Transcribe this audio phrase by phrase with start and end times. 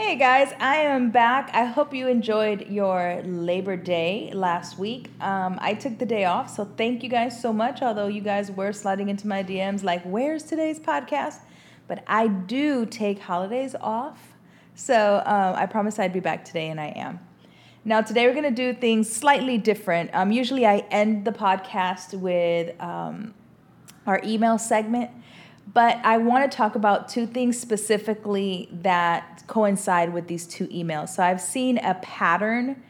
[0.00, 1.50] Hey guys, I am back.
[1.52, 5.10] I hope you enjoyed your Labor Day last week.
[5.20, 7.82] Um, I took the day off, so thank you guys so much.
[7.82, 11.40] Although you guys were sliding into my DMs like, where's today's podcast?
[11.86, 14.32] But I do take holidays off.
[14.74, 17.20] So um, I promise I'd be back today, and I am.
[17.84, 20.10] Now, today we're going to do things slightly different.
[20.14, 23.34] Um, usually I end the podcast with um,
[24.06, 25.10] our email segment.
[25.72, 31.10] But I want to talk about two things specifically that coincide with these two emails.
[31.10, 32.82] So I've seen a pattern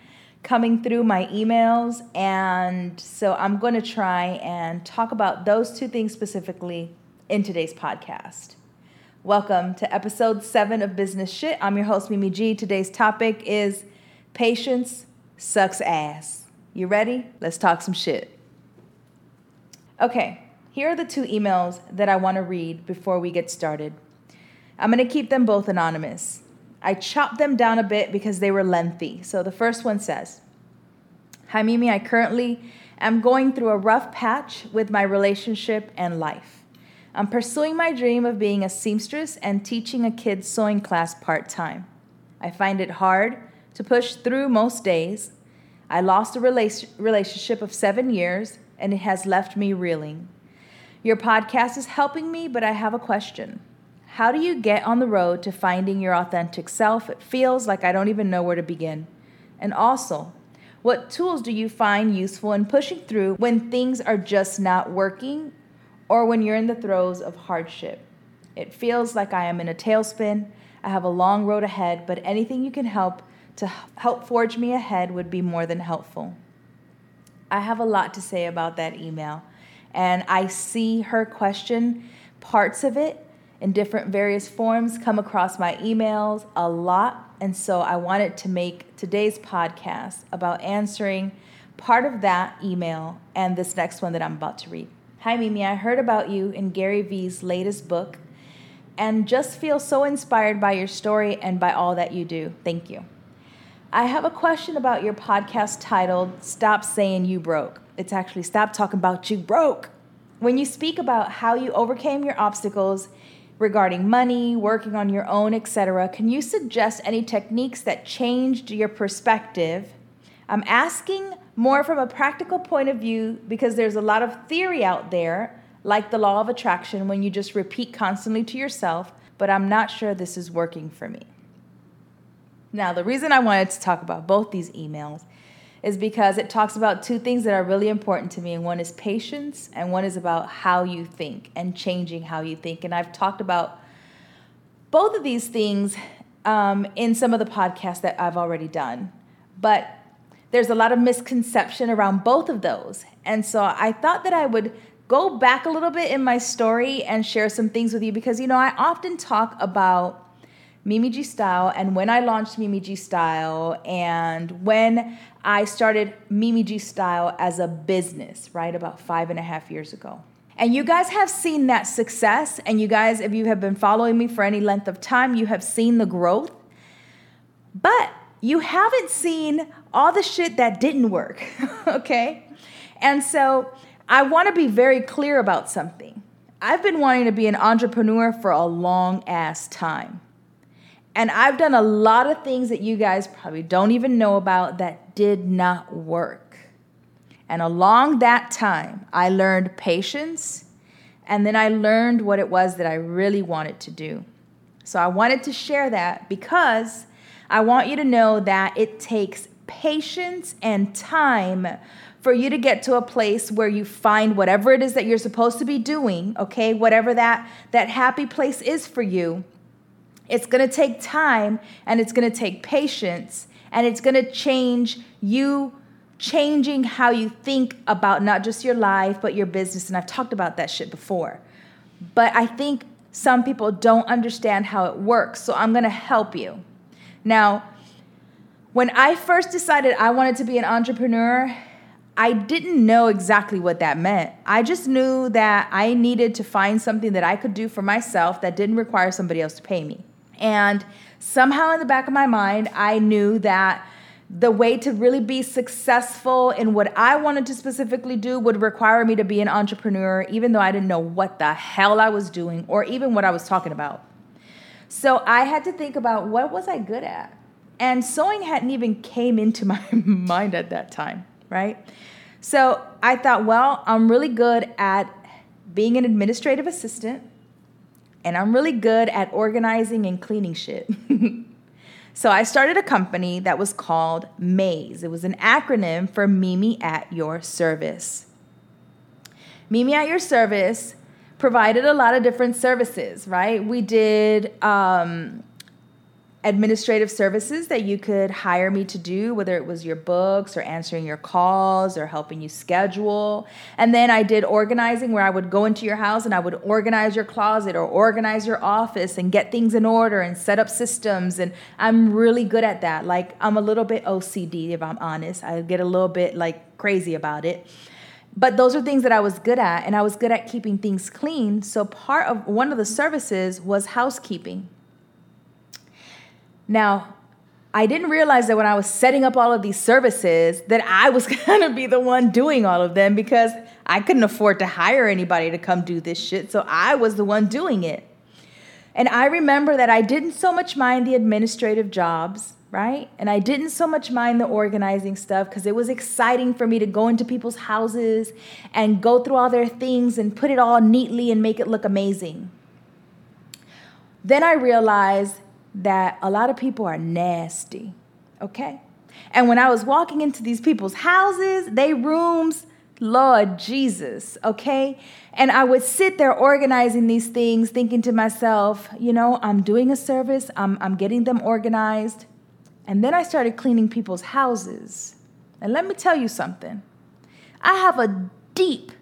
[0.43, 5.89] coming through my emails, and so I'm going to try and talk about those two
[5.89, 6.95] things specifically
[7.29, 8.55] in today's podcast.
[9.25, 11.59] Welcome to episode seven of Business Shit.
[11.61, 12.55] I'm your host, Mimi G.
[12.55, 13.85] Today's topic is
[14.33, 15.05] patience
[15.37, 16.45] sucks ass.
[16.73, 17.27] You ready?
[17.41, 18.39] Let's talk some shit.
[20.01, 23.93] Okay, here are the two emails that I want to read before we get started.
[24.79, 26.43] I'm going to keep them both anonymous.
[26.81, 29.23] I chopped them down a bit because they were lengthy.
[29.23, 30.41] So the first one says
[31.49, 31.91] Hi, Mimi.
[31.91, 32.61] I currently
[33.01, 36.63] am going through a rough patch with my relationship and life.
[37.13, 41.49] I'm pursuing my dream of being a seamstress and teaching a kid's sewing class part
[41.49, 41.89] time.
[42.41, 43.37] I find it hard
[43.75, 45.33] to push through most days.
[45.91, 50.29] I lost a relationship of seven years and it has left me reeling.
[51.03, 53.61] Your podcast is helping me, but I have a question.
[54.05, 57.09] How do you get on the road to finding your authentic self?
[57.09, 59.07] It feels like I don't even know where to begin.
[59.59, 60.35] And also,
[60.83, 65.53] what tools do you find useful in pushing through when things are just not working
[66.11, 68.01] or when you're in the throes of hardship?
[68.55, 70.51] It feels like I am in a tailspin.
[70.85, 73.23] I have a long road ahead, but anything you can help
[73.57, 76.37] to help forge me ahead would be more than helpful.
[77.51, 79.43] I have a lot to say about that email
[79.95, 82.09] and I see her question,
[82.41, 83.27] parts of it
[83.61, 87.35] in different various forms come across my emails a lot.
[87.41, 91.33] And so I wanted to make today's podcast about answering
[91.77, 94.89] part of that email and this next one that I'm about to read.
[95.21, 95.65] Hi, Mimi.
[95.65, 98.19] I heard about you in Gary Vee's latest book
[98.97, 102.53] and just feel so inspired by your story and by all that you do.
[102.65, 103.05] Thank you.
[103.93, 107.81] I have a question about your podcast titled Stop Saying You Broke.
[108.01, 109.91] It's actually Stop Talking About You Broke.
[110.39, 113.09] When you speak about how you overcame your obstacles
[113.59, 118.89] regarding money, working on your own, etc., can you suggest any techniques that changed your
[118.89, 119.93] perspective?
[120.49, 124.83] I'm asking more from a practical point of view because there's a lot of theory
[124.83, 129.51] out there, like the law of attraction, when you just repeat constantly to yourself, but
[129.51, 131.21] I'm not sure this is working for me.
[132.73, 135.25] Now, the reason I wanted to talk about both these emails
[135.83, 138.53] is because it talks about two things that are really important to me.
[138.53, 142.57] And one is patience, and one is about how you think and changing how you
[142.57, 142.85] think.
[142.85, 143.81] And I've talked about
[144.91, 145.97] both of these things
[146.45, 149.13] um, in some of the podcasts that I've already done.
[149.61, 149.89] But
[150.51, 153.05] there's a lot of misconception around both of those.
[153.25, 154.73] And so I thought that I would
[155.07, 158.41] go back a little bit in my story and share some things with you because,
[158.41, 160.30] you know, I often talk about
[160.85, 166.63] Mimi G Style and when I launched Mimi G Style and when I started Mimi
[166.63, 170.23] G Style as a business, right, about five and a half years ago.
[170.61, 172.61] And you guys have seen that success.
[172.67, 175.47] And you guys, if you have been following me for any length of time, you
[175.47, 176.53] have seen the growth.
[177.75, 178.11] But
[178.43, 181.43] you haven't seen all the shit that didn't work,
[181.87, 182.47] okay?
[183.01, 183.73] And so
[184.07, 186.23] I want to be very clear about something.
[186.61, 190.21] I've been wanting to be an entrepreneur for a long ass time.
[191.15, 194.79] And I've done a lot of things that you guys probably don't even know about
[194.79, 196.57] that did not work.
[197.49, 200.67] And along that time, I learned patience
[201.27, 204.25] and then I learned what it was that I really wanted to do.
[204.85, 207.07] So I wanted to share that because
[207.49, 211.67] I want you to know that it takes patience and time
[212.21, 215.19] for you to get to a place where you find whatever it is that you're
[215.19, 216.75] supposed to be doing, okay?
[216.75, 219.45] Whatever that that happy place is for you
[220.31, 224.31] it's going to take time and it's going to take patience and it's going to
[224.31, 225.73] change you
[226.21, 229.89] changing how you think about not just your life, but your business.
[229.89, 231.41] And I've talked about that shit before.
[232.15, 235.43] But I think some people don't understand how it works.
[235.43, 236.63] So I'm going to help you.
[237.25, 237.65] Now,
[238.73, 241.55] when I first decided I wanted to be an entrepreneur,
[242.17, 244.33] I didn't know exactly what that meant.
[244.45, 248.43] I just knew that I needed to find something that I could do for myself
[248.43, 250.05] that didn't require somebody else to pay me.
[250.41, 250.85] And
[251.19, 253.87] somehow in the back of my mind, I knew that
[254.31, 259.05] the way to really be successful in what I wanted to specifically do would require
[259.05, 262.31] me to be an entrepreneur, even though I didn't know what the hell I was
[262.31, 264.05] doing or even what I was talking about.
[264.89, 267.37] So I had to think about what was I good at?
[267.81, 271.85] And sewing hadn't even came into my mind at that time, right?
[272.41, 275.13] So I thought, well, I'm really good at
[275.75, 277.30] being an administrative assistant
[278.25, 280.89] and I'm really good at organizing and cleaning shit.
[282.15, 285.03] so I started a company that was called MAZE.
[285.03, 288.27] It was an acronym for Mimi at Your Service.
[289.69, 290.95] Mimi at Your Service
[291.39, 293.65] provided a lot of different services, right?
[293.65, 295.43] We did um,
[296.43, 300.63] administrative services that you could hire me to do, whether it was your books or
[300.63, 303.47] answering your calls or helping you schedule.
[303.77, 306.55] And then I did organizing where I would go into your house and I would
[306.63, 310.71] organize your closet or organize your office and get things in order and set up
[310.71, 311.39] systems.
[311.39, 313.05] And I'm really good at that.
[313.05, 315.45] Like, I'm a little bit OCD, if I'm honest.
[315.45, 317.67] I get a little bit like crazy about it.
[318.35, 320.79] But those are things that I was good at, and I was good at keeping
[320.79, 321.63] things clean.
[321.63, 324.69] So, part of one of the services was housekeeping
[326.71, 327.17] now,
[327.75, 331.11] I didn't realize that when I was setting up all of these services that I
[331.11, 333.51] was going to be the one doing all of them because
[333.87, 336.53] I couldn't afford to hire anybody to come do this shit.
[336.53, 338.07] So I was the one doing it.
[338.95, 343.09] And I remember that I didn't so much mind the administrative jobs, right?
[343.19, 346.79] And I didn't so much mind the organizing stuff because it was exciting for me
[346.79, 348.33] to go into people's houses
[348.73, 351.85] and go through all their things and put it all neatly and make it look
[351.85, 352.49] amazing.
[354.25, 355.35] Then I realized
[355.75, 357.95] that a lot of people are nasty,
[358.41, 358.81] okay?
[359.33, 362.67] And when I was walking into these people's houses, they rooms,
[363.01, 364.99] Lord Jesus, okay?
[365.33, 369.91] And I would sit there organizing these things, thinking to myself, you know, I'm doing
[369.91, 372.27] a service, I'm, I'm getting them organized.
[372.87, 375.17] And then I started cleaning people's houses.
[375.61, 376.83] And let me tell you something
[377.63, 378.93] I have a deep,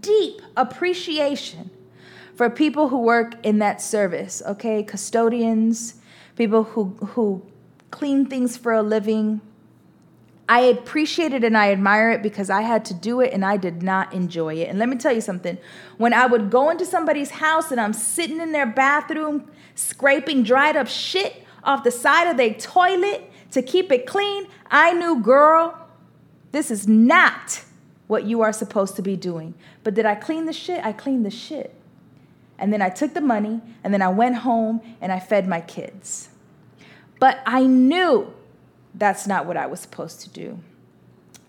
[0.00, 1.70] deep appreciation
[2.34, 4.82] for people who work in that service, okay?
[4.82, 5.94] Custodians,
[6.36, 7.42] people who, who
[7.90, 9.40] clean things for a living.
[10.48, 13.56] I appreciate it and I admire it because I had to do it and I
[13.56, 14.68] did not enjoy it.
[14.68, 15.58] And let me tell you something
[15.96, 20.76] when I would go into somebody's house and I'm sitting in their bathroom scraping dried
[20.76, 25.88] up shit off the side of their toilet to keep it clean, I knew, girl,
[26.52, 27.62] this is not
[28.06, 29.54] what you are supposed to be doing.
[29.82, 30.84] But did I clean the shit?
[30.84, 31.74] I cleaned the shit.
[32.58, 35.60] And then I took the money and then I went home and I fed my
[35.60, 36.28] kids.
[37.18, 38.32] But I knew
[38.94, 40.58] that's not what I was supposed to do.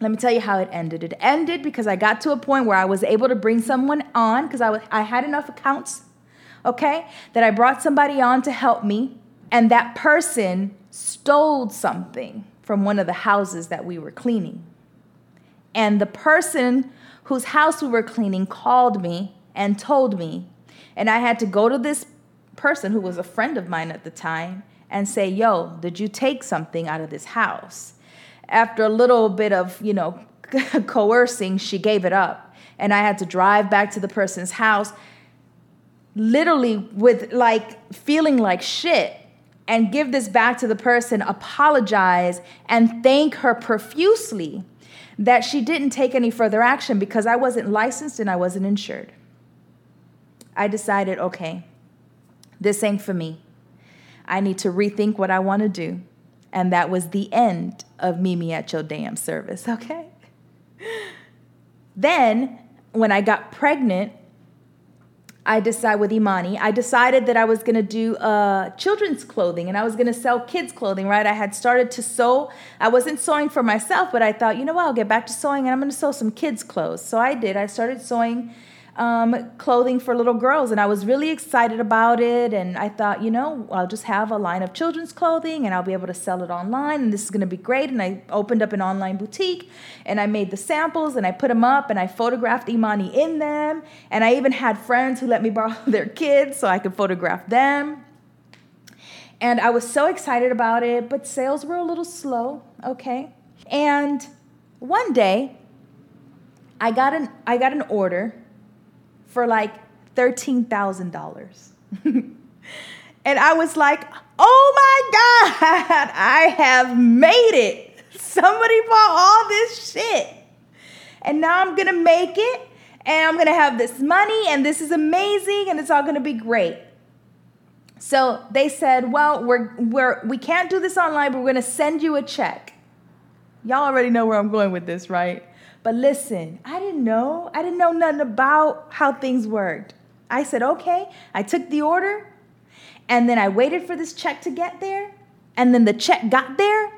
[0.01, 1.03] Let me tell you how it ended.
[1.03, 4.03] It ended because I got to a point where I was able to bring someone
[4.13, 6.03] on because I, I had enough accounts,
[6.65, 9.17] okay, that I brought somebody on to help me.
[9.51, 14.63] And that person stole something from one of the houses that we were cleaning.
[15.73, 16.91] And the person
[17.25, 20.47] whose house we were cleaning called me and told me
[20.95, 22.05] and I had to go to this
[22.55, 26.07] person who was a friend of mine at the time and say, Yo, did you
[26.07, 27.93] take something out of this house?
[28.47, 30.19] After a little bit of, you know,
[30.87, 32.55] coercing, she gave it up.
[32.77, 34.93] And I had to drive back to the person's house,
[36.15, 39.17] literally with like feeling like shit,
[39.67, 44.63] and give this back to the person, apologize, and thank her profusely
[45.17, 49.11] that she didn't take any further action because I wasn't licensed and I wasn't insured.
[50.55, 51.63] I decided, okay,
[52.59, 53.41] this ain't for me.
[54.25, 56.01] I need to rethink what I want to do.
[56.51, 60.07] And that was the end of Mimi at your damn service, okay?
[61.95, 62.59] Then,
[62.91, 64.13] when I got pregnant,
[65.45, 69.77] I decided with Imani, I decided that I was gonna do uh, children's clothing and
[69.77, 71.25] I was gonna sell kids' clothing, right?
[71.25, 72.51] I had started to sew.
[72.79, 75.33] I wasn't sewing for myself, but I thought, you know what, I'll get back to
[75.33, 77.05] sewing and I'm gonna sew some kids' clothes.
[77.05, 77.55] So I did.
[77.57, 78.55] I started sewing
[78.97, 80.71] um, clothing for little girls.
[80.71, 82.53] And I was really excited about it.
[82.53, 85.83] And I thought, you know, I'll just have a line of children's clothing and I'll
[85.83, 87.01] be able to sell it online.
[87.01, 87.89] And this is going to be great.
[87.89, 89.69] And I opened up an online boutique
[90.05, 93.39] and I made the samples and I put them up and I photographed Imani in
[93.39, 93.83] them.
[94.09, 97.47] And I even had friends who let me borrow their kids so I could photograph
[97.47, 98.03] them.
[99.41, 103.33] And I was so excited about it, but sales were a little slow, okay?
[103.69, 104.25] And
[104.79, 105.57] one day,
[106.79, 108.33] I got an I got an order
[109.35, 109.75] for like
[110.15, 111.69] $13,000.
[112.05, 114.07] and I was like,
[114.39, 118.01] oh my God, I have made it.
[118.17, 120.33] Somebody bought all this shit.
[121.21, 122.61] And now I'm gonna make it,
[123.05, 126.31] and I'm gonna have this money, and this is amazing, and it's all gonna be
[126.31, 126.77] great.
[127.99, 132.01] So they said, well, we're, we're, we can't do this online, but we're gonna send
[132.01, 132.71] you a check.
[133.65, 135.43] Y'all already know where I'm going with this, right?
[135.85, 137.51] But listen, I didn't know.
[137.53, 139.93] I didn't know nothing about how things worked.
[140.31, 141.07] I said, okay.
[141.31, 142.27] I took the order
[143.07, 145.11] And then I waited for this check to get there.
[145.55, 146.91] And then the check got there.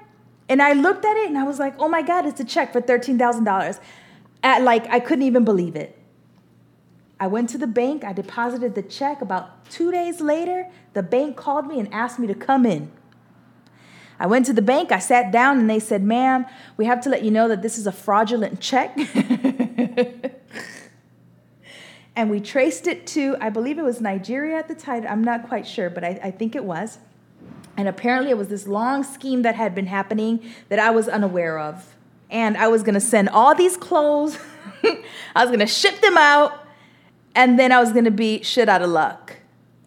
[0.48, 2.72] And I looked at it and I was like, oh my God, it's a check
[2.72, 3.80] for $13,000.
[4.42, 6.00] At like, I couldn't even believe it.
[7.20, 9.22] I went to the bank, I deposited the check.
[9.22, 12.90] About two days later, the bank called me and asked me to come in.
[14.20, 16.46] I went to the bank, I sat down, and they said, Ma'am,
[16.76, 18.98] we have to let you know that this is a fraudulent check.
[22.16, 25.06] and we traced it to, I believe it was Nigeria at the time.
[25.08, 26.98] I'm not quite sure, but I, I think it was.
[27.76, 31.60] And apparently, it was this long scheme that had been happening that I was unaware
[31.60, 31.96] of.
[32.32, 34.40] And I was gonna send all these clothes,
[35.36, 36.66] I was gonna ship them out,
[37.36, 39.36] and then I was gonna be shit out of luck.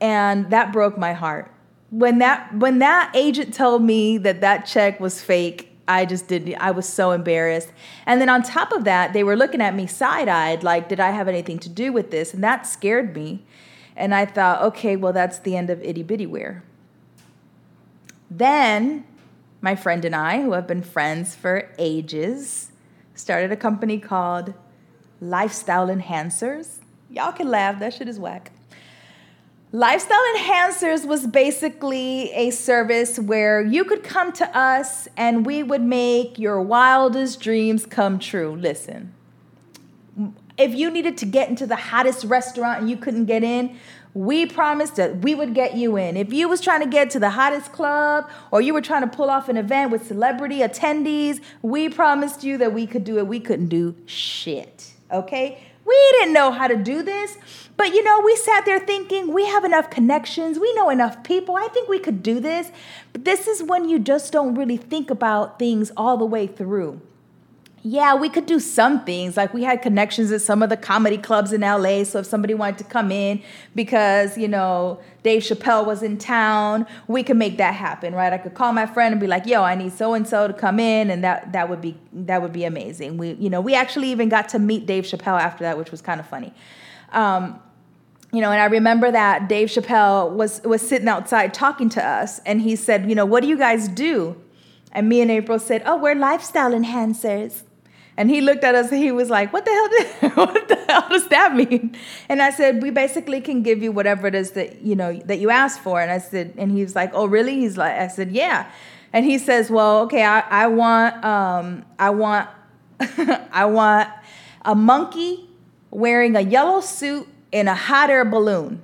[0.00, 1.52] And that broke my heart
[1.90, 6.54] when that when that agent told me that that check was fake i just didn't
[6.54, 7.72] i was so embarrassed.
[8.06, 11.10] And then on top of that they were looking at me side-eyed like did i
[11.10, 12.32] have anything to do with this?
[12.32, 13.44] And that scared me.
[13.96, 16.62] And i thought okay well that's the end of itty bitty wear.
[18.30, 19.04] Then
[19.60, 22.70] my friend and i who have been friends for ages
[23.16, 24.54] started a company called
[25.20, 26.78] lifestyle enhancers.
[27.10, 28.52] Y'all can laugh that shit is whack
[29.72, 35.82] Lifestyle Enhancers was basically a service where you could come to us and we would
[35.82, 38.56] make your wildest dreams come true.
[38.56, 39.14] Listen,
[40.58, 43.76] if you needed to get into the hottest restaurant and you couldn't get in,
[44.12, 46.16] we promised that we would get you in.
[46.16, 49.16] If you was trying to get to the hottest club or you were trying to
[49.16, 53.28] pull off an event with celebrity attendees, we promised you that we could do it.
[53.28, 54.94] We couldn't do shit.
[55.12, 55.62] Okay?
[55.90, 57.36] We didn't know how to do this.
[57.76, 61.56] But you know, we sat there thinking we have enough connections, we know enough people.
[61.56, 62.70] I think we could do this.
[63.12, 67.00] But this is when you just don't really think about things all the way through
[67.82, 69.38] yeah, we could do some things.
[69.38, 72.04] Like we had connections at some of the comedy clubs in LA.
[72.04, 73.42] So if somebody wanted to come in
[73.74, 78.34] because, you know, Dave Chappelle was in town, we could make that happen, right?
[78.34, 80.52] I could call my friend and be like, yo, I need so and so to
[80.52, 83.16] come in and that that would be that would be amazing.
[83.16, 86.02] We, you know, we actually even got to meet Dave Chappelle after that, which was
[86.02, 86.52] kind of funny.
[87.12, 87.60] Um,
[88.30, 92.40] you know, and I remember that Dave Chappelle was was sitting outside talking to us
[92.40, 94.36] and he said, you know, what do you guys do?
[94.92, 97.62] And me and April said, oh, we're lifestyle enhancers.
[98.16, 100.76] And he looked at us and he was like, What the hell did, what the
[100.88, 101.96] hell does that mean?
[102.28, 105.38] And I said, We basically can give you whatever it is that you know that
[105.38, 106.00] you asked for.
[106.00, 107.56] And I said, and he's like, Oh, really?
[107.60, 108.70] He's like, I said, Yeah.
[109.12, 112.48] And he says, Well, okay, I, I want um, I want
[113.00, 114.08] I want
[114.64, 115.48] a monkey
[115.90, 118.82] wearing a yellow suit in a hot air balloon.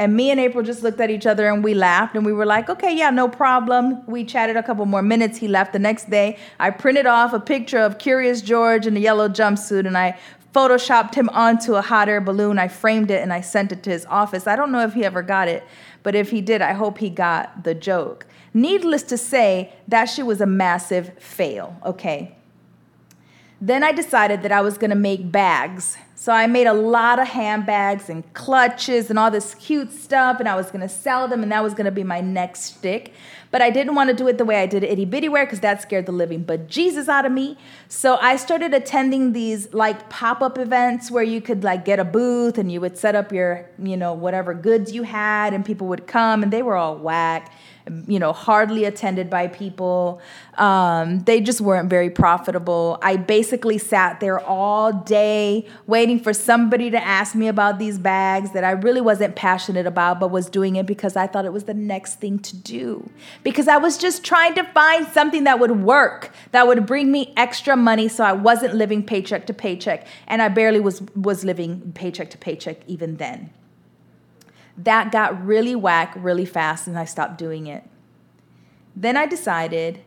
[0.00, 2.46] And me and April just looked at each other and we laughed and we were
[2.46, 4.02] like, okay, yeah, no problem.
[4.06, 5.36] We chatted a couple more minutes.
[5.36, 6.38] He left the next day.
[6.58, 10.18] I printed off a picture of Curious George in a yellow jumpsuit and I
[10.54, 12.58] photoshopped him onto a hot air balloon.
[12.58, 14.46] I framed it and I sent it to his office.
[14.46, 15.64] I don't know if he ever got it,
[16.02, 18.24] but if he did, I hope he got the joke.
[18.54, 22.34] Needless to say, that shit was a massive fail, okay?
[23.60, 27.28] Then I decided that I was gonna make bags so I made a lot of
[27.28, 31.50] handbags and clutches and all this cute stuff, and I was gonna sell them, and
[31.50, 33.14] that was gonna be my next stick.
[33.50, 35.60] But I didn't want to do it the way I did itty bitty wear because
[35.60, 37.56] that scared the living but Jesus out of me.
[37.88, 42.04] So I started attending these like pop up events where you could like get a
[42.04, 45.86] booth and you would set up your, you know, whatever goods you had, and people
[45.86, 47.50] would come, and they were all whack
[48.06, 50.20] you know, hardly attended by people.
[50.56, 52.98] Um, they just weren't very profitable.
[53.02, 58.52] I basically sat there all day waiting for somebody to ask me about these bags
[58.52, 61.64] that I really wasn't passionate about, but was doing it because I thought it was
[61.64, 63.08] the next thing to do.
[63.42, 67.32] Because I was just trying to find something that would work, that would bring me
[67.36, 70.06] extra money so I wasn't living paycheck to paycheck.
[70.26, 73.50] And I barely was, was living paycheck to paycheck even then
[74.84, 77.84] that got really whack really fast and I stopped doing it.
[78.96, 80.00] Then I decided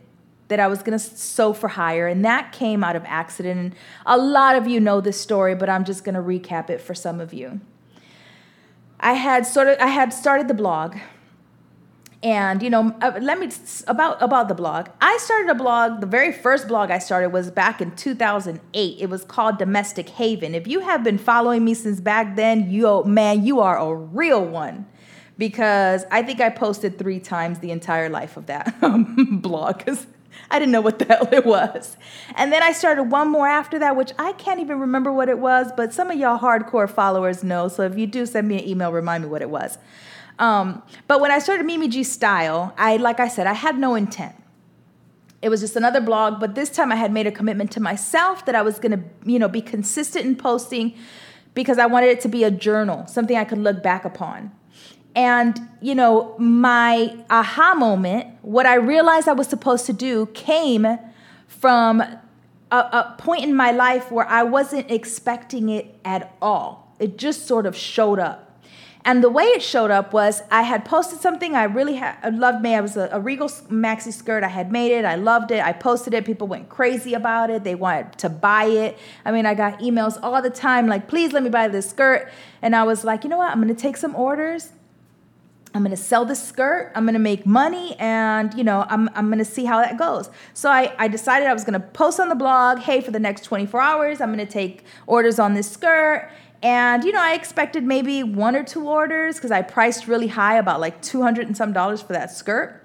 [0.48, 3.58] that I was going to sew for hire, and that came out of accident.
[3.58, 6.80] And a lot of you know this story, but I'm just going to recap it
[6.80, 7.60] for some of you.
[9.00, 10.96] I had sort of I had started the blog
[12.24, 13.48] and you know uh, let me
[13.86, 17.50] about about the blog i started a blog the very first blog i started was
[17.50, 22.00] back in 2008 it was called domestic haven if you have been following me since
[22.00, 24.86] back then you man you are a real one
[25.36, 28.74] because i think i posted three times the entire life of that
[29.30, 30.06] blog because
[30.50, 31.96] I didn't know what the hell it was.
[32.34, 35.38] And then I started one more after that, which I can't even remember what it
[35.38, 37.68] was, but some of y'all hardcore followers know.
[37.68, 39.78] So if you do send me an email, remind me what it was.
[40.38, 43.94] Um, but when I started Mimi G Style, I, like I said, I had no
[43.94, 44.34] intent.
[45.42, 48.46] It was just another blog, but this time I had made a commitment to myself
[48.46, 50.94] that I was gonna, you know, be consistent in posting
[51.52, 54.50] because I wanted it to be a journal, something I could look back upon.
[55.14, 60.98] And, you know, my aha moment, what I realized I was supposed to do, came
[61.46, 66.94] from a, a point in my life where I wasn't expecting it at all.
[66.98, 68.53] It just sort of showed up.
[69.06, 72.62] And the way it showed up was I had posted something I really had loved
[72.62, 72.76] made.
[72.76, 74.42] I was a, a, Regal maxi skirt.
[74.42, 75.04] I had made it.
[75.04, 75.62] I loved it.
[75.62, 76.24] I posted it.
[76.24, 77.64] People went crazy about it.
[77.64, 78.98] They wanted to buy it.
[79.26, 82.32] I mean, I got emails all the time like, please let me buy this skirt.
[82.62, 83.50] And I was like, you know what?
[83.50, 84.72] I'm going to take some orders.
[85.74, 89.44] I'm gonna sell this skirt, I'm gonna make money, and you know, I'm, I'm gonna
[89.44, 90.30] see how that goes.
[90.52, 93.42] So I, I decided I was gonna post on the blog, hey, for the next
[93.42, 96.30] 24 hours, I'm gonna take orders on this skirt.
[96.64, 100.56] And, you know, I expected maybe one or two orders because I priced really high,
[100.56, 102.82] about like 200 and some dollars for that skirt.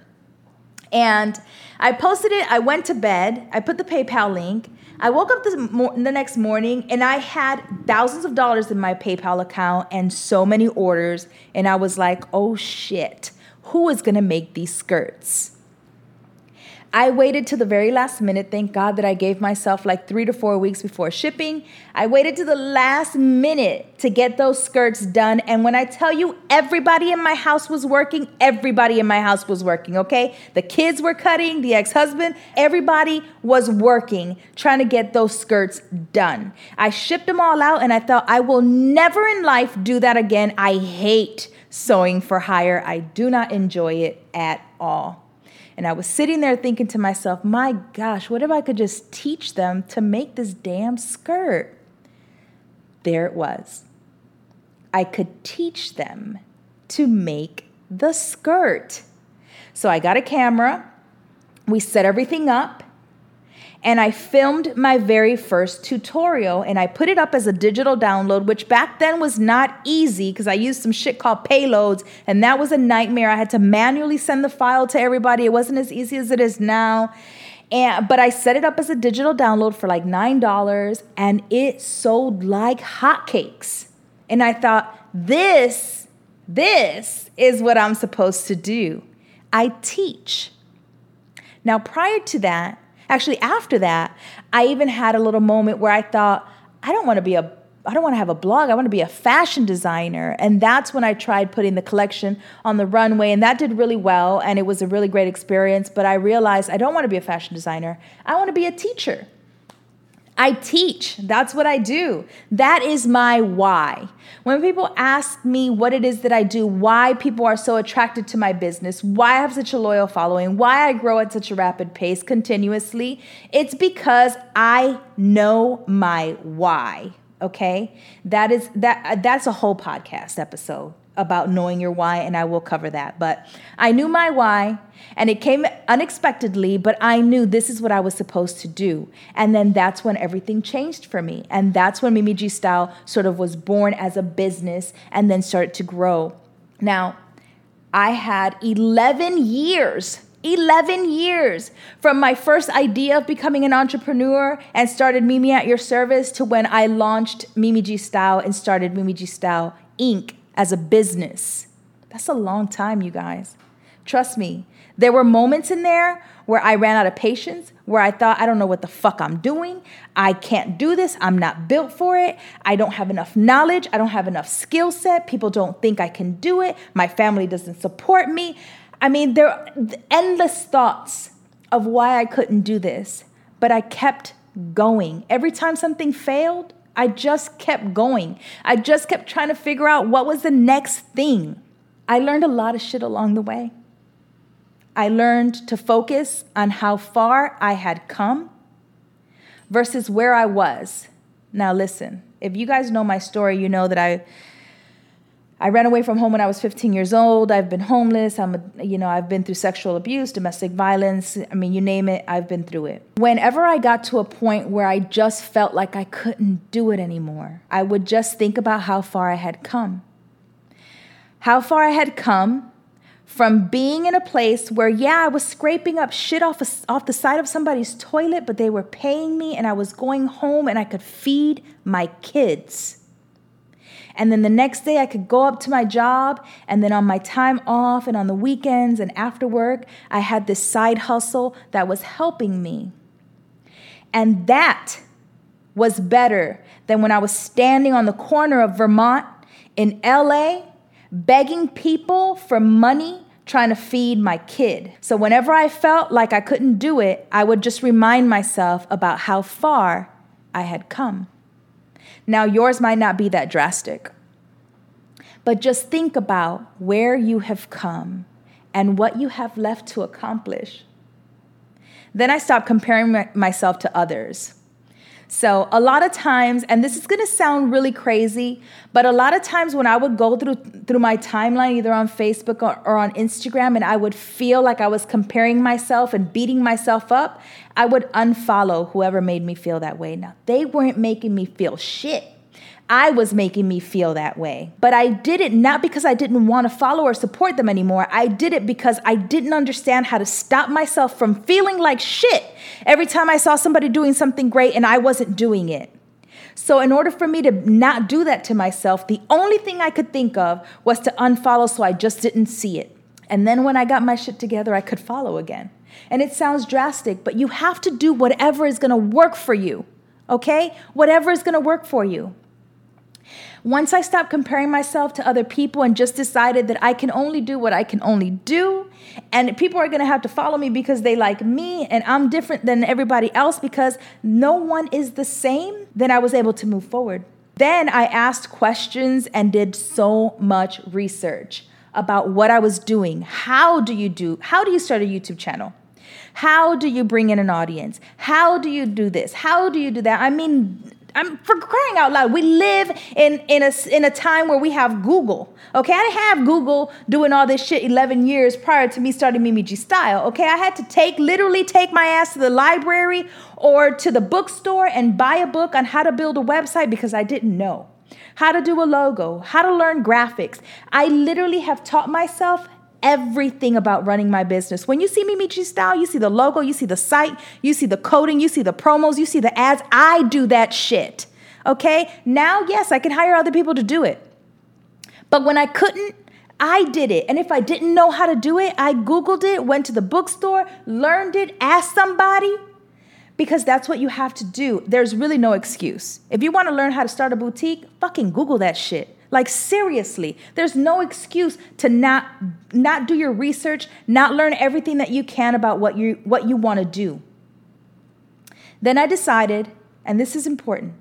[0.92, 1.40] And
[1.80, 4.70] I posted it, I went to bed, I put the PayPal link.
[5.00, 8.94] I woke up mo- the next morning and I had thousands of dollars in my
[8.94, 11.28] PayPal account and so many orders.
[11.56, 13.32] And I was like, oh shit,
[13.64, 15.52] who is gonna make these skirts?
[16.92, 18.48] I waited to the very last minute.
[18.50, 21.64] Thank God that I gave myself like three to four weeks before shipping.
[21.94, 25.40] I waited to the last minute to get those skirts done.
[25.42, 29.48] And when I tell you everybody in my house was working, everybody in my house
[29.48, 30.36] was working, okay?
[30.56, 35.82] The kids were cutting, the ex husband, everybody was working trying to get those skirts
[36.12, 36.54] done.
[36.76, 40.18] I shipped them all out and I thought, I will never in life do that
[40.18, 40.56] again.
[40.58, 45.29] I hate sewing for hire, I do not enjoy it at all.
[45.78, 49.12] And I was sitting there thinking to myself, my gosh, what if I could just
[49.12, 51.78] teach them to make this damn skirt?
[53.04, 53.84] There it was.
[54.94, 56.40] I could teach them
[56.90, 59.04] to make the skirt.
[59.74, 60.92] So I got a camera,
[61.68, 62.84] we set everything up,
[63.82, 67.96] and I filmed my very first tutorial and I put it up as a digital
[67.96, 72.44] download, which back then was not easy because I used some shit called Payloadz and
[72.44, 73.30] that was a nightmare.
[73.30, 75.46] I had to manually send the file to everybody.
[75.46, 77.14] It wasn't as easy as it is now.
[77.72, 81.82] And, but I set it up as a digital download for like $9 and it
[81.82, 83.88] sold like hotcakes.
[84.30, 86.08] And I thought, this,
[86.48, 89.04] this is what I'm supposed to do.
[89.54, 90.52] I teach.
[91.64, 92.78] Now, prior to that,
[93.10, 94.16] Actually, after that,
[94.54, 96.48] I even had a little moment where I thought,
[96.84, 97.52] I don't want to be a
[97.86, 98.70] I don't want to have a blog.
[98.70, 100.36] I want to be a fashion designer.
[100.38, 103.32] And that's when I tried putting the collection on the runway.
[103.32, 104.42] And that did really well.
[104.42, 105.90] And it was a really great experience.
[105.90, 107.98] But I realized I don't want to be a fashion designer.
[108.26, 109.28] I want to be a teacher.
[110.40, 111.18] I teach.
[111.18, 112.26] That's what I do.
[112.50, 114.08] That is my why.
[114.44, 118.26] When people ask me what it is that I do, why people are so attracted
[118.30, 121.52] to my business, why I have such a loyal following, why I grow at such
[121.52, 123.20] a rapid pace continuously,
[123.52, 127.12] it's because I know my why.
[127.42, 127.94] Okay?
[128.24, 132.62] That is that that's a whole podcast episode about knowing your why, and I will
[132.62, 133.20] cover that.
[133.20, 133.46] But
[133.78, 134.80] I knew my why,
[135.16, 139.10] and it came unexpectedly, but I knew this is what I was supposed to do.
[139.36, 141.46] And then that's when everything changed for me.
[141.50, 145.42] And that's when Mimi G Style sort of was born as a business and then
[145.42, 146.34] started to grow.
[146.80, 147.18] Now,
[147.94, 154.90] I had 11 years 11 years from my first idea of becoming an entrepreneur and
[154.90, 159.12] started Mimi at your service to when I launched Mimi G Style and started Mimi
[159.12, 161.68] G Style Inc as a business.
[162.10, 163.56] That's a long time, you guys.
[164.04, 164.66] Trust me.
[164.98, 168.46] There were moments in there where I ran out of patience, where I thought, I
[168.46, 169.82] don't know what the fuck I'm doing.
[170.18, 171.16] I can't do this.
[171.22, 172.38] I'm not built for it.
[172.66, 173.88] I don't have enough knowledge.
[173.94, 175.28] I don't have enough skill set.
[175.28, 176.76] People don't think I can do it.
[176.94, 178.58] My family doesn't support me.
[179.00, 179.66] I mean, there are
[180.12, 181.30] endless thoughts
[181.72, 183.24] of why I couldn't do this,
[183.62, 184.34] but I kept
[184.74, 185.24] going.
[185.30, 188.40] Every time something failed, I just kept going.
[188.66, 191.62] I just kept trying to figure out what was the next thing.
[192.08, 193.72] I learned a lot of shit along the way.
[194.96, 198.50] I learned to focus on how far I had come
[199.70, 201.08] versus where I was.
[201.54, 204.26] Now, listen, if you guys know my story, you know that I
[205.62, 207.52] I ran away from home when I was 15 years old.
[207.52, 208.40] I've been homeless.
[208.40, 211.38] I'm, a, you know, I've been through sexual abuse, domestic violence.
[211.52, 213.06] I mean, you name it, I've been through it.
[213.18, 217.00] Whenever I got to a point where I just felt like I couldn't do it
[217.00, 220.02] anymore, I would just think about how far I had come.
[221.40, 222.72] How far I had come
[223.26, 227.06] from being in a place where, yeah, I was scraping up shit off, a, off
[227.06, 230.70] the side of somebody's toilet, but they were paying me and I was going home
[230.70, 232.99] and I could feed my kids
[234.20, 236.46] and then the next day, I could go up to my job.
[236.68, 240.46] And then on my time off and on the weekends and after work, I had
[240.46, 242.92] this side hustle that was helping me.
[244.14, 245.00] And that
[245.74, 249.26] was better than when I was standing on the corner of Vermont
[249.78, 250.64] in LA,
[251.12, 254.92] begging people for money trying to feed my kid.
[255.00, 259.20] So whenever I felt like I couldn't do it, I would just remind myself about
[259.20, 260.14] how far
[260.54, 261.28] I had come.
[262.30, 264.12] Now, yours might not be that drastic,
[265.44, 268.28] but just think about where you have come
[268.72, 270.84] and what you have left to accomplish.
[272.14, 274.54] Then I stopped comparing my, myself to others.
[275.32, 278.64] So, a lot of times, and this is gonna sound really crazy,
[278.94, 280.56] but a lot of times when I would go through
[280.88, 284.82] through my timeline, either on Facebook or, or on Instagram, and I would feel like
[284.82, 287.40] I was comparing myself and beating myself up,
[287.78, 290.16] I would unfollow whoever made me feel that way.
[290.16, 292.24] Now, they weren't making me feel shit.
[292.90, 294.72] I was making me feel that way.
[294.82, 298.08] But I did it not because I didn't want to follow or support them anymore.
[298.10, 302.44] I did it because I didn't understand how to stop myself from feeling like shit
[302.88, 305.94] every time I saw somebody doing something great and I wasn't doing it.
[306.56, 309.92] So, in order for me to not do that to myself, the only thing I
[309.92, 312.98] could think of was to unfollow so I just didn't see it.
[313.30, 315.70] And then when I got my shit together, I could follow again.
[316.10, 319.86] And it sounds drastic, but you have to do whatever is gonna work for you,
[320.30, 320.76] okay?
[320.94, 322.34] Whatever is gonna work for you.
[323.64, 327.42] Once I stopped comparing myself to other people and just decided that I can only
[327.42, 328.90] do what I can only do,
[329.32, 332.66] and people are gonna have to follow me because they like me and I'm different
[332.66, 336.86] than everybody else because no one is the same, then I was able to move
[336.86, 337.26] forward.
[337.56, 343.24] Then I asked questions and did so much research about what I was doing.
[343.24, 344.40] How do you do?
[344.42, 345.74] How do you start a YouTube channel?
[346.36, 348.00] How do you bring in an audience?
[348.18, 349.34] How do you do this?
[349.34, 350.22] How do you do that?
[350.22, 352.32] I mean, I'm for crying out loud.
[352.32, 355.54] We live in in a in a time where we have Google.
[355.74, 359.44] Okay, I didn't have Google doing all this shit 11 years prior to me starting
[359.44, 360.26] Mimi G Style.
[360.28, 364.22] Okay, I had to take literally take my ass to the library or to the
[364.22, 367.88] bookstore and buy a book on how to build a website because I didn't know
[368.36, 370.60] how to do a logo, how to learn graphics.
[370.92, 372.68] I literally have taught myself
[373.02, 374.88] everything about running my business.
[374.88, 377.74] When you see Mimi G Style, you see the logo, you see the site, you
[377.74, 379.82] see the coding, you see the promos, you see the ads.
[379.92, 381.26] I do that shit.
[381.66, 382.12] Okay?
[382.26, 384.26] Now, yes, I can hire other people to do it.
[385.30, 386.16] But when I couldn't,
[386.60, 387.26] I did it.
[387.30, 390.02] And if I didn't know how to do it, I Googled it, went to the
[390.02, 392.54] bookstore, learned it, asked somebody,
[393.38, 394.84] because that's what you have to do.
[394.86, 396.20] There's really no excuse.
[396.30, 399.16] If you want to learn how to start a boutique, fucking Google that shit.
[399.32, 402.26] Like seriously, there's no excuse to not
[402.74, 406.58] not do your research, not learn everything that you can about what you what you
[406.58, 407.22] want to do.
[408.82, 409.70] Then I decided,
[410.04, 410.94] and this is important.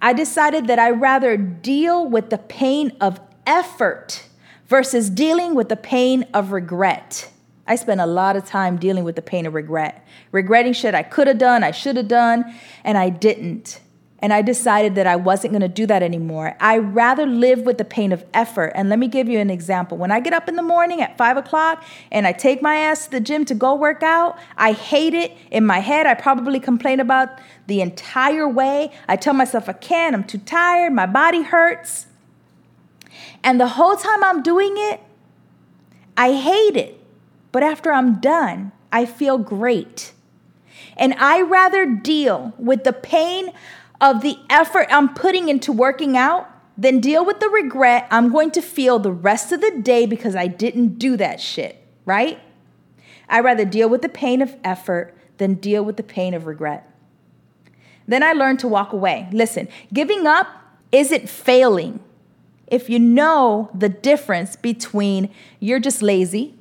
[0.00, 4.26] I decided that I rather deal with the pain of effort
[4.66, 7.30] versus dealing with the pain of regret.
[7.66, 11.02] I spent a lot of time dealing with the pain of regret, regretting shit I
[11.02, 13.80] could have done, I should have done, and I didn't.
[14.26, 16.56] And I decided that I wasn't going to do that anymore.
[16.58, 18.72] I rather live with the pain of effort.
[18.74, 19.96] And let me give you an example.
[19.98, 23.04] When I get up in the morning at five o'clock and I take my ass
[23.04, 25.30] to the gym to go work out, I hate it.
[25.52, 28.90] In my head, I probably complain about the entire way.
[29.06, 32.08] I tell myself I can't, I'm too tired, my body hurts.
[33.44, 35.00] And the whole time I'm doing it,
[36.16, 37.00] I hate it.
[37.52, 40.14] But after I'm done, I feel great.
[40.96, 43.52] And I rather deal with the pain
[44.00, 48.50] of the effort I'm putting into working out, then deal with the regret I'm going
[48.52, 52.38] to feel the rest of the day because I didn't do that shit, right?
[53.28, 56.90] I'd rather deal with the pain of effort than deal with the pain of regret.
[58.06, 59.28] Then I learned to walk away.
[59.32, 60.46] Listen, giving up
[60.92, 62.00] isn't failing.
[62.66, 65.30] If you know the difference between
[65.60, 66.54] you're just lazy,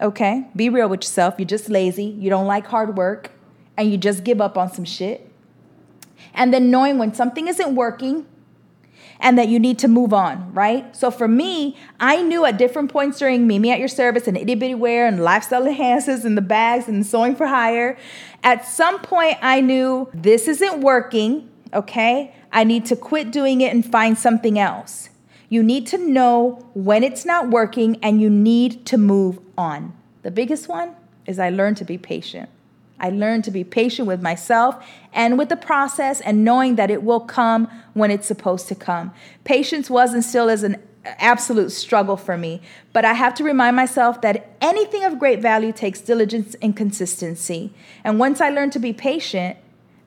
[0.00, 0.46] okay?
[0.54, 1.34] Be real with yourself.
[1.38, 3.30] You're just lazy, you don't like hard work,
[3.76, 5.25] and you just give up on some shit
[6.34, 8.26] and then knowing when something isn't working
[9.20, 10.94] and that you need to move on, right?
[10.94, 14.54] So for me, I knew at different points during Mimi at Your Service and Itty
[14.54, 17.96] Bitty Wear and Lifestyle Enhances and the bags and Sewing for Hire,
[18.42, 22.34] at some point I knew this isn't working, okay?
[22.52, 25.08] I need to quit doing it and find something else.
[25.48, 29.94] You need to know when it's not working and you need to move on.
[30.22, 32.50] The biggest one is I learned to be patient.
[32.98, 34.82] I learned to be patient with myself
[35.12, 39.12] and with the process and knowing that it will come when it's supposed to come.
[39.44, 42.60] Patience was and still is an absolute struggle for me,
[42.92, 47.72] but I have to remind myself that anything of great value takes diligence and consistency.
[48.02, 49.56] And once I learned to be patient,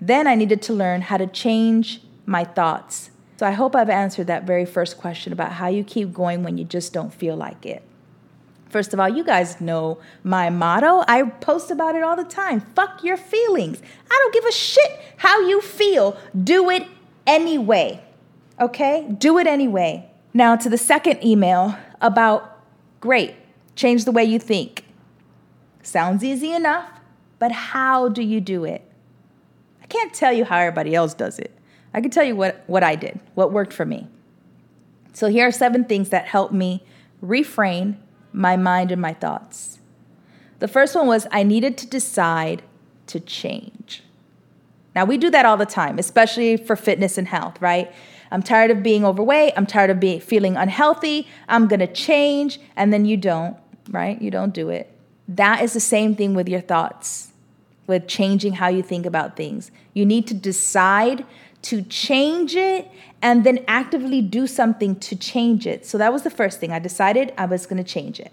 [0.01, 3.11] then I needed to learn how to change my thoughts.
[3.37, 6.57] So I hope I've answered that very first question about how you keep going when
[6.57, 7.83] you just don't feel like it.
[8.69, 11.03] First of all, you guys know my motto.
[11.07, 12.61] I post about it all the time.
[12.75, 13.81] Fuck your feelings.
[14.09, 16.17] I don't give a shit how you feel.
[16.41, 16.85] Do it
[17.25, 18.03] anyway.
[18.59, 19.07] Okay?
[19.17, 20.09] Do it anyway.
[20.33, 22.59] Now, to the second email about
[22.99, 23.35] great,
[23.75, 24.85] change the way you think.
[25.81, 26.87] Sounds easy enough,
[27.39, 28.83] but how do you do it?
[29.81, 31.57] I can't tell you how everybody else does it.
[31.93, 34.07] I can tell you what, what I did, what worked for me.
[35.13, 36.83] So here are seven things that helped me
[37.21, 37.97] refrain
[38.33, 39.79] my mind and my thoughts.
[40.59, 42.63] The first one was I needed to decide
[43.07, 44.03] to change.
[44.95, 47.91] Now, we do that all the time, especially for fitness and health, right?
[48.31, 49.53] I'm tired of being overweight.
[49.55, 51.27] I'm tired of being feeling unhealthy.
[51.47, 52.59] I'm going to change.
[52.75, 53.57] And then you don't,
[53.89, 54.21] right?
[54.21, 54.91] You don't do it.
[55.27, 57.33] That is the same thing with your thoughts,
[57.87, 59.71] with changing how you think about things.
[59.93, 61.25] You need to decide
[61.63, 62.89] to change it
[63.21, 65.85] and then actively do something to change it.
[65.85, 66.71] So that was the first thing.
[66.71, 68.31] I decided I was going to change it.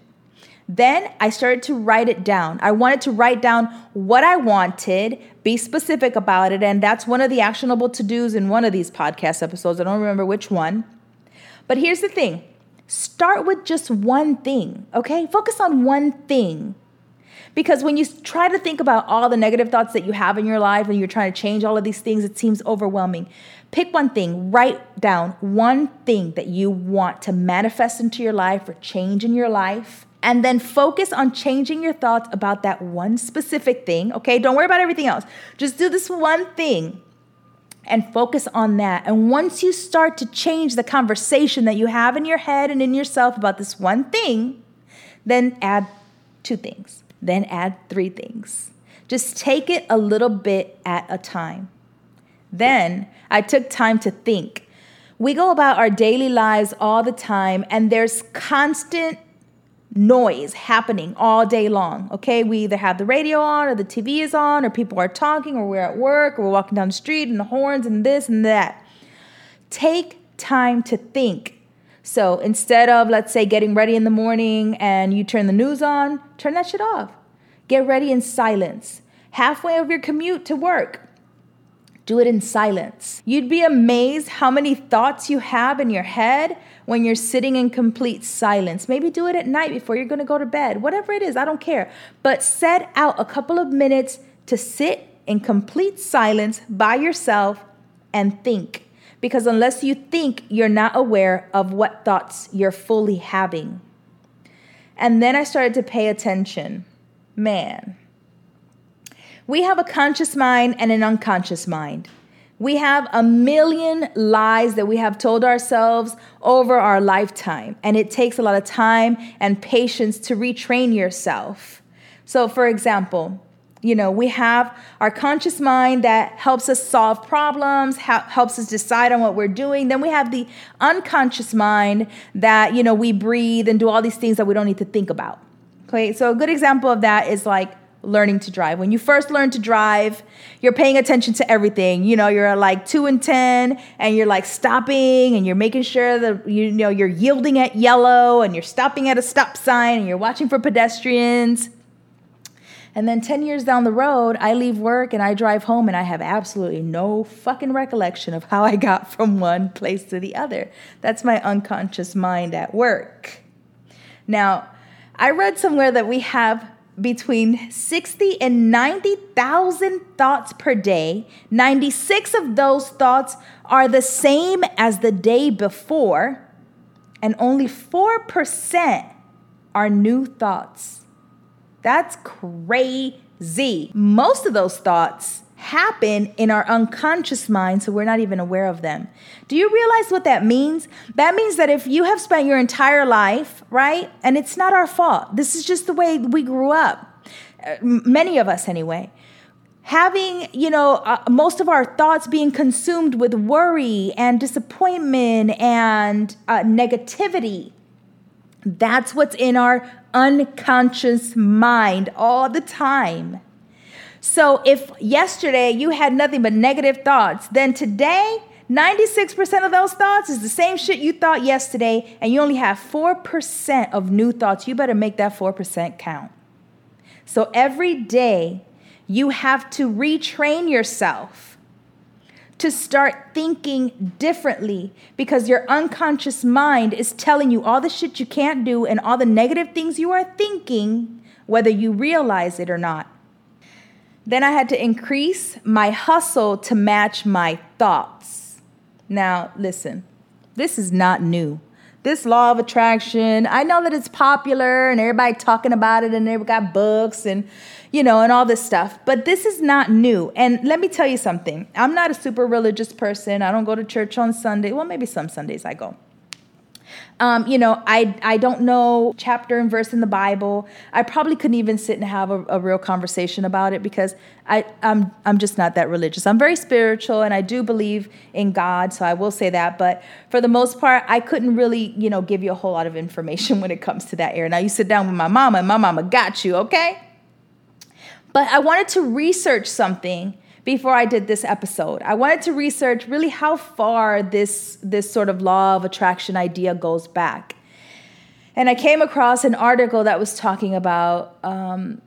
[0.69, 2.59] Then I started to write it down.
[2.61, 6.61] I wanted to write down what I wanted, be specific about it.
[6.61, 9.79] And that's one of the actionable to dos in one of these podcast episodes.
[9.79, 10.83] I don't remember which one.
[11.67, 12.43] But here's the thing
[12.87, 15.27] start with just one thing, okay?
[15.27, 16.75] Focus on one thing.
[17.57, 20.45] Because when you try to think about all the negative thoughts that you have in
[20.45, 23.27] your life and you're trying to change all of these things, it seems overwhelming.
[23.71, 28.69] Pick one thing, write down one thing that you want to manifest into your life
[28.69, 33.17] or change in your life and then focus on changing your thoughts about that one
[33.17, 34.13] specific thing.
[34.13, 35.23] Okay, don't worry about everything else.
[35.57, 37.01] Just do this one thing
[37.85, 39.01] and focus on that.
[39.07, 42.83] And once you start to change the conversation that you have in your head and
[42.83, 44.63] in yourself about this one thing,
[45.25, 45.87] then add
[46.43, 48.71] two things, then add three things.
[49.07, 51.69] Just take it a little bit at a time.
[52.51, 54.67] Then I took time to think.
[55.19, 59.17] We go about our daily lives all the time, and there's constant
[59.95, 62.09] noise happening all day long.
[62.11, 65.07] Okay, we either have the radio on or the TV is on or people are
[65.07, 68.05] talking or we're at work or we're walking down the street and the horns and
[68.05, 68.83] this and that.
[69.69, 71.56] Take time to think.
[72.07, 75.81] So instead of, let's say, getting ready in the morning and you turn the news
[75.81, 77.11] on, turn that shit off.
[77.67, 79.01] Get ready in silence.
[79.31, 81.01] Halfway of your commute to work,
[82.05, 83.21] do it in silence.
[83.25, 87.69] You'd be amazed how many thoughts you have in your head when you're sitting in
[87.69, 88.87] complete silence.
[88.87, 90.81] Maybe do it at night before you're to go to bed.
[90.81, 91.91] Whatever it is, I don't care.
[92.23, 97.65] But set out a couple of minutes to sit in complete silence by yourself
[98.13, 98.86] and think.
[99.19, 103.81] Because unless you think, you're not aware of what thoughts you're fully having.
[104.95, 106.85] And then I started to pay attention.
[107.35, 107.95] Man,
[109.47, 112.09] we have a conscious mind and an unconscious mind.
[112.59, 118.09] We have a million lies that we have told ourselves over our lifetime, and it
[118.09, 121.83] takes a lot of time and patience to retrain yourself.
[122.25, 123.45] So, for example,
[123.81, 128.67] you know, we have our conscious mind that helps us solve problems, ha- helps us
[128.67, 129.87] decide on what we're doing.
[129.87, 130.47] Then we have the
[130.81, 134.65] unconscious mind that, you know, we breathe and do all these things that we don't
[134.65, 135.39] need to think about.
[135.87, 138.79] Okay, so a good example of that is like learning to drive.
[138.79, 140.23] When you first learn to drive,
[140.61, 142.03] you're paying attention to everything.
[142.03, 146.17] You know, you're like 2 and 10 and you're like stopping and you're making sure
[146.19, 150.07] that you know you're yielding at yellow and you're stopping at a stop sign and
[150.07, 151.69] you're watching for pedestrians.
[152.97, 155.95] And then 10 years down the road, I leave work and I drive home and
[155.95, 160.35] I have absolutely no fucking recollection of how I got from one place to the
[160.35, 160.71] other.
[161.01, 163.41] That's my unconscious mind at work.
[164.25, 164.67] Now,
[165.15, 171.27] I read somewhere that we have between 60 and 90,000 thoughts per day.
[171.51, 176.41] 96 of those thoughts are the same as the day before,
[177.21, 179.13] and only 4%
[179.75, 181.01] are new thoughts.
[181.81, 183.91] That's crazy.
[183.93, 188.81] Most of those thoughts happen in our unconscious mind, so we're not even aware of
[188.81, 189.07] them.
[189.47, 190.87] Do you realize what that means?
[191.15, 194.87] That means that if you have spent your entire life, right, and it's not our
[194.87, 197.27] fault, this is just the way we grew up,
[197.81, 199.11] many of us anyway.
[199.81, 206.35] Having, you know, uh, most of our thoughts being consumed with worry and disappointment and
[206.47, 207.71] uh, negativity.
[208.65, 213.39] That's what's in our unconscious mind all the time.
[214.19, 220.29] So if yesterday you had nothing but negative thoughts, then today, 96% of those thoughts
[220.29, 224.67] is the same shit you thought yesterday, and you only have 4% of new thoughts.
[224.67, 226.31] You better make that 4% count.
[227.25, 228.65] So every day,
[229.05, 231.46] you have to retrain yourself
[232.57, 238.25] to start thinking differently because your unconscious mind is telling you all the shit you
[238.25, 242.77] can't do and all the negative things you are thinking, whether you realize it or
[242.77, 243.07] not.
[244.25, 248.59] Then I had to increase my hustle to match my thoughts.
[249.07, 250.03] Now, listen,
[250.55, 251.61] this is not new.
[252.03, 253.47] This law of attraction.
[253.47, 257.47] I know that it's popular and everybody talking about it and they've got books and
[257.91, 258.99] you know and all this stuff.
[259.05, 260.31] But this is not new.
[260.35, 261.67] And let me tell you something.
[261.75, 263.41] I'm not a super religious person.
[263.41, 264.71] I don't go to church on Sunday.
[264.71, 265.95] Well, maybe some Sundays I go.
[267.19, 270.67] Um, you know, I I don't know chapter and verse in the Bible.
[270.93, 274.65] I probably couldn't even sit and have a, a, real conversation about it because I
[274.83, 276.27] I'm I'm just not that religious.
[276.27, 279.79] I'm very spiritual and I do believe in God, so I will say that.
[279.79, 282.85] But for the most part, I couldn't really you know give you a whole lot
[282.85, 284.49] of information when it comes to that area.
[284.49, 287.01] Now you sit down with my mama, and my mama got you, okay?
[288.31, 292.01] But I wanted to research something before I did this episode.
[292.01, 296.75] I wanted to research really how far this, this sort of law of attraction idea
[296.75, 297.55] goes back.
[298.53, 302.01] And I came across an article that was talking about um,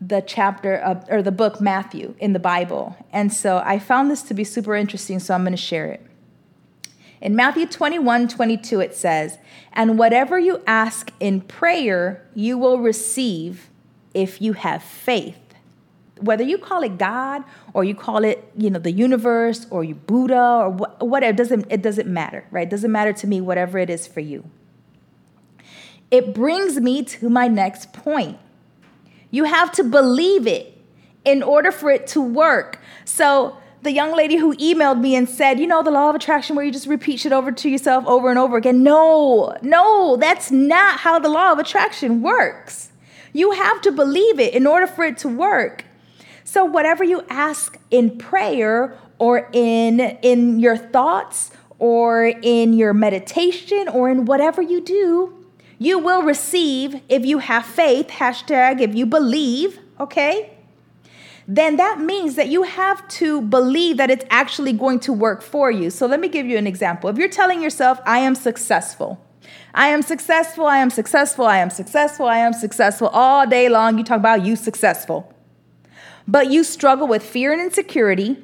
[0.00, 2.96] the chapter of, or the book Matthew in the Bible.
[3.12, 6.06] And so I found this to be super interesting, so I'm going to share it.
[7.20, 9.38] In Matthew 21 22, it says,
[9.72, 13.68] And whatever you ask in prayer, you will receive
[14.14, 15.45] if you have faith
[16.20, 19.94] whether you call it God or you call it, you know, the universe or you
[19.94, 22.66] Buddha or wh- whatever, it doesn't, it doesn't matter, right?
[22.66, 24.48] It doesn't matter to me, whatever it is for you.
[26.10, 28.38] It brings me to my next point.
[29.30, 30.76] You have to believe it
[31.24, 32.80] in order for it to work.
[33.04, 36.56] So, the young lady who emailed me and said, you know, the law of attraction
[36.56, 38.82] where you just repeat shit over to yourself over and over again.
[38.82, 42.90] No, no, that's not how the law of attraction works.
[43.32, 45.84] You have to believe it in order for it to work.
[46.46, 53.88] So whatever you ask in prayer or in in your thoughts or in your meditation
[53.88, 55.34] or in whatever you do,
[55.76, 60.52] you will receive if you have faith, hashtag if you believe, okay?
[61.48, 65.72] Then that means that you have to believe that it's actually going to work for
[65.72, 65.90] you.
[65.90, 67.10] So let me give you an example.
[67.10, 69.20] If you're telling yourself, I am successful,
[69.74, 73.98] I am successful, I am successful, I am successful, I am successful all day long,
[73.98, 75.32] you talk about you successful
[76.28, 78.42] but you struggle with fear and insecurity,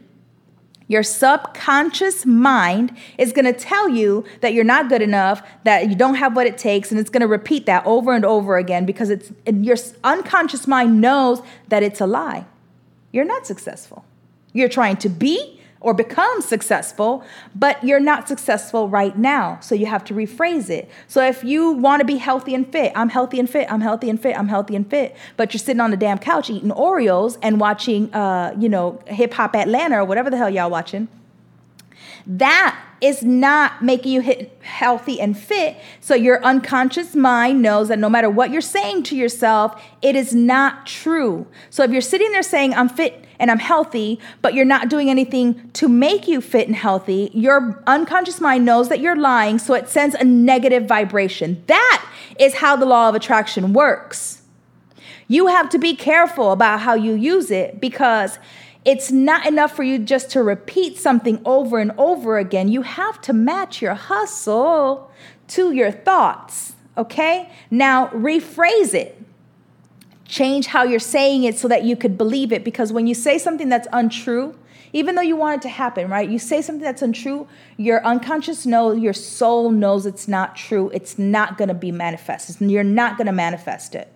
[0.89, 5.97] your subconscious mind is going to tell you that you're not good enough, that you
[5.97, 8.85] don't have what it takes, and it's going to repeat that over and over again
[8.85, 12.45] because it's your unconscious mind knows that it's a lie.
[13.11, 14.05] You're not successful.
[14.53, 19.59] You're trying to be or become successful, but you're not successful right now.
[19.61, 20.89] So you have to rephrase it.
[21.09, 24.09] So if you want to be healthy and fit, I'm healthy and fit, I'm healthy
[24.09, 27.37] and fit, I'm healthy and fit, but you're sitting on the damn couch eating Oreos
[27.43, 31.09] and watching, uh, you know, Hip Hop Atlanta or whatever the hell y'all watching.
[32.27, 35.77] That is not making you healthy and fit.
[36.01, 40.33] So your unconscious mind knows that no matter what you're saying to yourself, it is
[40.33, 41.49] not true.
[41.69, 45.11] So if you're sitting there saying, I'm fit and I'm healthy, but you're not doing
[45.11, 49.75] anything to make you fit and healthy, your unconscious mind knows that you're lying, so
[49.75, 51.61] it sends a negative vibration.
[51.67, 54.43] That is how the law of attraction works.
[55.27, 58.39] You have to be careful about how you use it because
[58.85, 62.69] it's not enough for you just to repeat something over and over again.
[62.69, 65.11] You have to match your hustle
[65.49, 67.51] to your thoughts, okay?
[67.73, 69.21] Now rephrase it
[70.33, 72.65] change how you're saying it so that you could believe it.
[72.65, 74.57] Because when you say something that's untrue,
[74.95, 76.29] even though you want it to happen, right?
[76.29, 80.91] You say something that's untrue, your unconscious knows, your soul knows it's not true.
[80.95, 82.59] It's not going to be manifested.
[82.63, 84.11] You're not going to manifest it.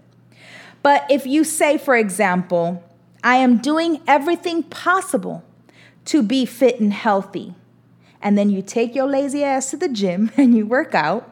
[0.83, 2.83] But if you say, for example,
[3.23, 5.45] I am doing everything possible
[6.07, 7.55] to be fit and healthy,
[8.23, 11.29] and then you take your lazy ass to the gym and you work out,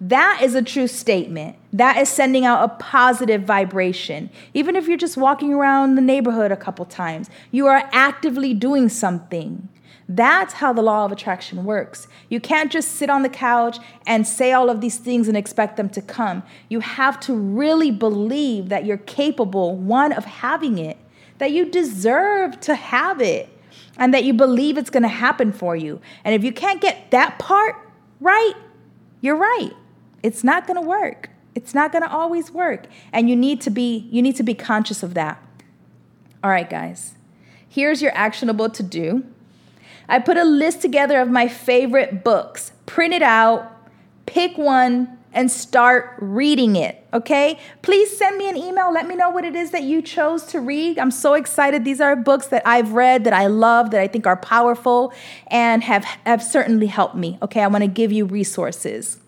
[0.00, 1.56] that is a true statement.
[1.74, 4.30] That is sending out a positive vibration.
[4.54, 8.88] Even if you're just walking around the neighborhood a couple times, you are actively doing
[8.88, 9.68] something.
[10.08, 12.08] That's how the law of attraction works.
[12.30, 15.76] You can't just sit on the couch and say all of these things and expect
[15.76, 16.42] them to come.
[16.68, 20.96] You have to really believe that you're capable, one, of having it,
[21.38, 23.50] that you deserve to have it,
[23.98, 26.00] and that you believe it's going to happen for you.
[26.24, 27.76] And if you can't get that part
[28.18, 28.54] right,
[29.20, 29.72] you're right.
[30.22, 31.30] It's not going to work.
[31.54, 32.86] It's not going to always work.
[33.12, 35.42] And you need to be you need to be conscious of that.
[36.42, 37.14] All right, guys.
[37.68, 39.24] Here's your actionable to do.
[40.08, 42.72] I put a list together of my favorite books.
[42.86, 43.70] Print it out,
[44.26, 47.56] pick one and start reading it, okay?
[47.82, 48.92] Please send me an email.
[48.92, 50.98] Let me know what it is that you chose to read.
[50.98, 51.84] I'm so excited.
[51.84, 55.12] These are books that I've read, that I love, that I think are powerful,
[55.46, 57.62] and have, have certainly helped me, okay?
[57.62, 59.19] I wanna give you resources.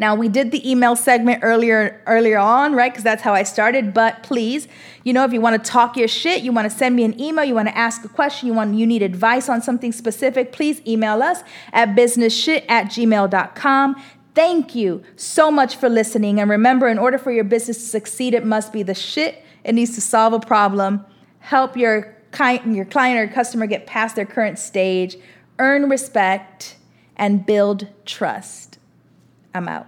[0.00, 2.90] Now we did the email segment earlier earlier on, right?
[2.90, 3.92] Because that's how I started.
[3.92, 4.66] But please,
[5.04, 7.20] you know, if you want to talk your shit, you want to send me an
[7.20, 10.52] email, you want to ask a question, you want you need advice on something specific,
[10.52, 11.42] please email us
[11.74, 14.02] at businessshit at gmail.com.
[14.34, 16.40] Thank you so much for listening.
[16.40, 19.44] And remember, in order for your business to succeed, it must be the shit.
[19.64, 21.04] It needs to solve a problem,
[21.40, 22.16] help your,
[22.64, 25.18] your client or customer get past their current stage,
[25.58, 26.76] earn respect,
[27.16, 28.69] and build trust.
[29.54, 29.86] I'm out.